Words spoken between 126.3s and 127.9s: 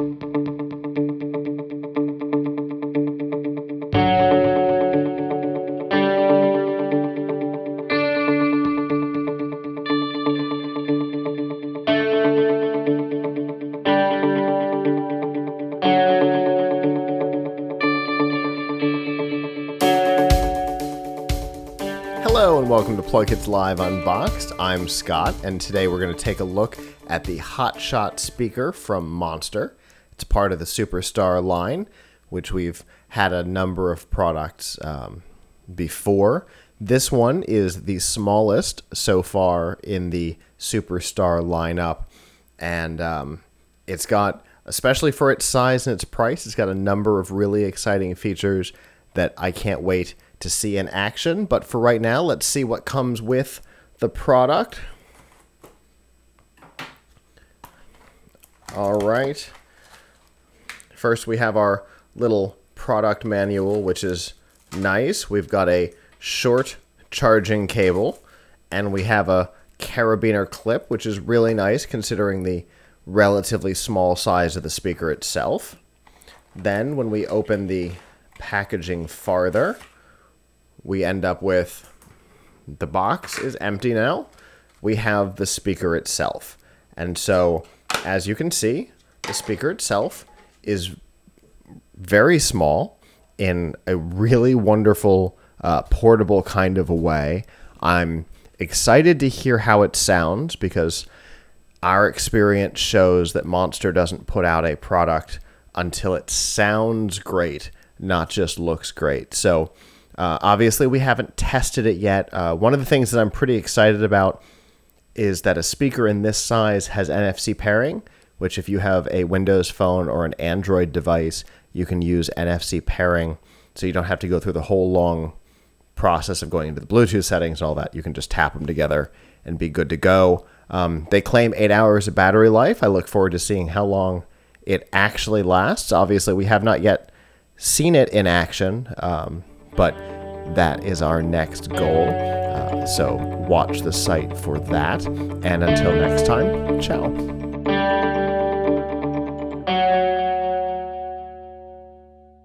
of going into the Bluetooth settings and all